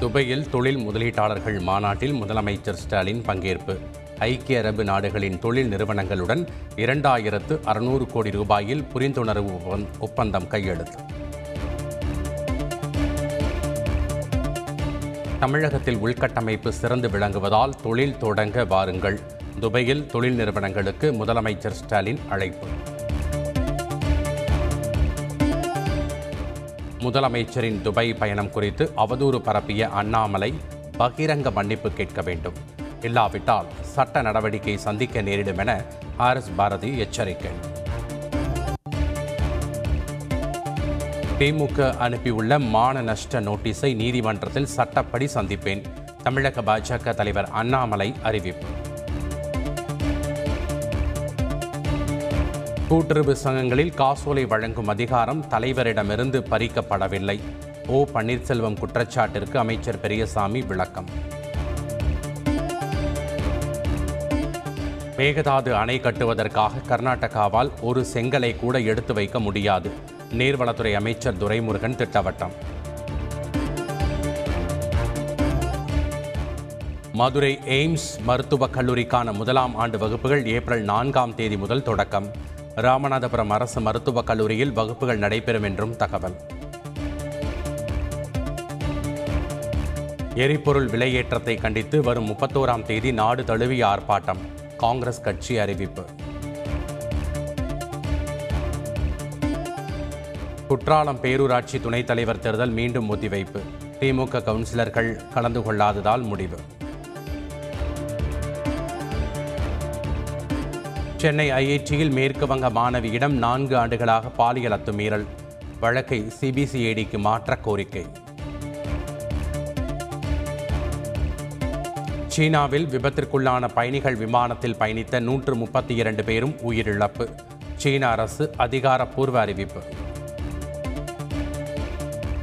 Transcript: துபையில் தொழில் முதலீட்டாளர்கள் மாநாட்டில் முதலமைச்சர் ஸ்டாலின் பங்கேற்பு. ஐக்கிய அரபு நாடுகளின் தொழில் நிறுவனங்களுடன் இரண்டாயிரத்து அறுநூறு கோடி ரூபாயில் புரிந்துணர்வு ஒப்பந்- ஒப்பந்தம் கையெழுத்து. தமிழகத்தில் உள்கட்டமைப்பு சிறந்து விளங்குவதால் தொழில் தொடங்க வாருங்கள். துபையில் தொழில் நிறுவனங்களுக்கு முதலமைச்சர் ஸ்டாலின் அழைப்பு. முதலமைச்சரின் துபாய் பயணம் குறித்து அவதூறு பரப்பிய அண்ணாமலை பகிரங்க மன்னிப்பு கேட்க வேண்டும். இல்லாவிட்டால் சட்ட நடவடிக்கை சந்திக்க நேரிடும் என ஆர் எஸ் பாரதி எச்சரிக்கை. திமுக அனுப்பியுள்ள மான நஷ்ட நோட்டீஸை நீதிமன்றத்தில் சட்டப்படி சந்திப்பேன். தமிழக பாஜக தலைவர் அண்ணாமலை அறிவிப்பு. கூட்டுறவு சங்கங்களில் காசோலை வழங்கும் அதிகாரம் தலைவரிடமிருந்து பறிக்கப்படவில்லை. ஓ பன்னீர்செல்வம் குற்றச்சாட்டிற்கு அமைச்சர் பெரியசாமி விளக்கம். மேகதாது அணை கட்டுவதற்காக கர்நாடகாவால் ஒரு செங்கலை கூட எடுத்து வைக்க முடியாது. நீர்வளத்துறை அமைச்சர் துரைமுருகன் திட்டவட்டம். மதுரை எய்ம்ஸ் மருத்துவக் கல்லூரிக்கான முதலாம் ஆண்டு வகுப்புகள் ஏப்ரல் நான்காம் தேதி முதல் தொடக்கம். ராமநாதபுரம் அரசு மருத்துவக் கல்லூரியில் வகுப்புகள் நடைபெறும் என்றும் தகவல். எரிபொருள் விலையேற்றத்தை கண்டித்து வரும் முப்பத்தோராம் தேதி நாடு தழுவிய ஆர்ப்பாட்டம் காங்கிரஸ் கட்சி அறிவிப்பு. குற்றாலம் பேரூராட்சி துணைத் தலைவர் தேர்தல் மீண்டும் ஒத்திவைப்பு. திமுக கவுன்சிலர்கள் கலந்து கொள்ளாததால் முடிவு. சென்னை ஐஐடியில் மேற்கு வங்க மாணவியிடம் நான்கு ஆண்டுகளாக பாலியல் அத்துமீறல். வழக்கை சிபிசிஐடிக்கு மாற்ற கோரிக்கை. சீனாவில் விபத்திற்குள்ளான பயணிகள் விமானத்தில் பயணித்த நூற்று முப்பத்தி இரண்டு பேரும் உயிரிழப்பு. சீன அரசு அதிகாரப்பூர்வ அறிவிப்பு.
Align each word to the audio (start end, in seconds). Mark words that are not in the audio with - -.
துபையில் 0.00 0.50
தொழில் 0.50 0.76
முதலீட்டாளர்கள் 0.76 1.60
மாநாட்டில் 1.60 2.12
முதலமைச்சர் 2.12 2.72
ஸ்டாலின் 2.72 3.22
பங்கேற்பு. 3.22 3.78
ஐக்கிய 4.18 4.58
அரபு 4.58 4.84
நாடுகளின் 4.84 5.38
தொழில் 5.38 5.68
நிறுவனங்களுடன் 5.68 6.48
இரண்டாயிரத்து 6.76 7.64
அறுநூறு 7.64 8.06
கோடி 8.06 8.30
ரூபாயில் 8.30 8.84
புரிந்துணர்வு 8.94 9.60
ஒப்பந்- 9.62 9.86
ஒப்பந்தம் 9.98 10.46
கையெழுத்து. 10.46 10.98
தமிழகத்தில் 15.38 15.96
உள்கட்டமைப்பு 15.96 16.68
சிறந்து 16.68 17.08
விளங்குவதால் 17.08 17.72
தொழில் 17.82 18.18
தொடங்க 18.18 18.64
வாருங்கள். 18.64 19.20
துபையில் 19.60 20.06
தொழில் 20.06 20.34
நிறுவனங்களுக்கு 20.34 21.12
முதலமைச்சர் 21.12 21.70
ஸ்டாலின் 21.70 22.18
அழைப்பு. 22.28 22.66
முதலமைச்சரின் 27.00 27.80
துபாய் 27.80 28.14
பயணம் 28.14 28.50
குறித்து 28.50 28.92
அவதூறு 28.96 29.38
பரப்பிய 29.38 29.88
அண்ணாமலை 29.88 30.54
பகிரங்க 30.98 31.52
மன்னிப்பு 31.52 31.90
கேட்க 31.90 32.20
வேண்டும். 32.20 32.52
இல்லாவிட்டால் 33.00 33.66
சட்ட 33.82 34.22
நடவடிக்கை 34.22 34.76
சந்திக்க 34.76 35.22
நேரிடும் 35.22 35.58
என 35.58 35.84
ஆர் 36.16 36.36
எஸ் 36.36 36.50
பாரதி 36.56 36.98
எச்சரிக்கை. 36.98 37.50
திமுக 41.38 41.94
அனுப்பியுள்ள 42.00 42.58
மான 42.58 43.02
நஷ்ட 43.02 43.40
நோட்டீஸை 43.40 43.94
நீதிமன்றத்தில் 43.94 44.66
சட்டப்படி 44.66 45.28
சந்திப்பேன். 45.34 45.82
தமிழக 46.22 46.60
பாஜக 46.60 47.14
தலைவர் 47.14 47.48
அண்ணாமலை 47.48 48.14
அறிவிப்பு. 48.22 48.66
கூட்டுறவு 52.90 53.36
சங்கங்களில் 53.44 53.94
காசோலை 53.94 54.44
வழங்கும் 54.44 54.88
அதிகாரம் 54.88 55.44
தலைவரிடமிருந்து 55.50 56.40
பறிக்கப்படவில்லை. 56.50 57.40
ஓ 57.86 58.04
பன்னீர்செல்வம் 58.14 58.76
குற்றச்சாட்டிற்கு 58.82 59.56
அமைச்சர் 59.56 60.00
பெரியசாமி 60.00 60.62
விளக்கம். 60.62 61.06
மேகதாது 65.16 65.70
அணை 65.70 66.00
கட்டுவதற்காக 66.00 66.70
கர்நாடகாவால் 66.88 67.70
ஒரு 67.80 68.06
செங்கலை 68.14 68.56
கூட 68.56 68.80
எடுத்து 68.80 69.14
வைக்க 69.14 69.40
முடியாது. 69.40 69.90
நீர்வளத்துறை 70.32 70.92
அமைச்சர் 70.92 71.36
துரைமுருகன் 71.36 71.96
திட்டவட்டம். 71.96 72.52
மதுரை 77.12 77.58
எய்ம்ஸ் 77.64 78.20
மருத்துவக் 78.22 78.76
கல்லூரிக்கான 78.76 79.32
முதலாம் 79.32 79.74
ஆண்டு 79.74 79.98
வகுப்புகள் 79.98 80.46
ஏப்ரல் 80.46 80.82
நான்காம் 80.82 81.34
தேதி 81.34 81.56
முதல் 81.56 81.82
தொடக்கம். 81.82 82.58
ராமநாதபுரம் 82.80 83.48
அரசு 83.48 83.80
மருத்துவக் 83.80 84.26
கல்லூரியில் 84.26 84.72
வகுப்புகள் 84.72 85.18
நடைபெறும் 85.18 85.62
என்றும் 85.62 85.96
தகவல். 85.96 86.34
எரிபொருள் 90.34 90.86
விலையேற்றத்தை 90.86 91.60
கண்டித்து 91.60 92.02
வரும் 92.02 92.26
முப்பத்தோராம் 92.26 92.82
தேதி 92.82 93.12
நாடு 93.12 93.44
தழுவிய 93.44 93.86
ஆர்ப்பாட்டம் 93.86 94.38
காங்கிரஸ் 94.76 95.20
கட்சி 95.20 95.58
அறிவிப்பு. 95.58 96.04
குற்றாலம் 100.68 101.18
பேரூராட்சி 101.22 101.80
துணைத் 101.80 102.06
தலைவர் 102.06 102.38
தேர்தல் 102.38 102.70
மீண்டும் 102.70 103.16
ஒத்திவைப்பு. 103.16 103.60
திமுக 104.00 104.42
கவுன்சிலர்கள் 104.42 105.32
கலந்து 105.32 105.62
கொள்ளாததால் 105.62 106.22
முடிவு. 106.22 106.58
சென்னை 111.20 111.50
ஐஐடியில் 111.50 112.10
மேற்கு 112.10 112.46
வங்க 112.46 112.68
மாணவியிடம் 112.70 113.36
நான்கு 113.44 113.76
ஆண்டுகளாக 113.76 114.28
பாலியல் 114.28 114.72
அத்துமீறல். 114.72 115.26
வழக்கை 115.80 116.32
சிபிசிஐடிக்கு 116.40 117.18
மாற்ற 117.18 117.56
கோரிக்கை. 117.56 118.06
சீனாவில் 122.26 122.86
விபத்திற்குள்ளான 122.86 123.68
பயணிகள் 123.74 124.16
விமானத்தில் 124.16 124.76
பயணித்த 124.78 125.20
நூற்று 125.20 125.56
முப்பத்தி 125.56 125.94
இரண்டு 125.94 126.24
பேரும் 126.24 126.56
உயிரிழப்பு. 126.70 127.28
சீன 127.76 128.08
அரசு 128.08 128.52
அதிகாரப்பூர்வ 128.56 129.40
அறிவிப்பு. 129.40 129.82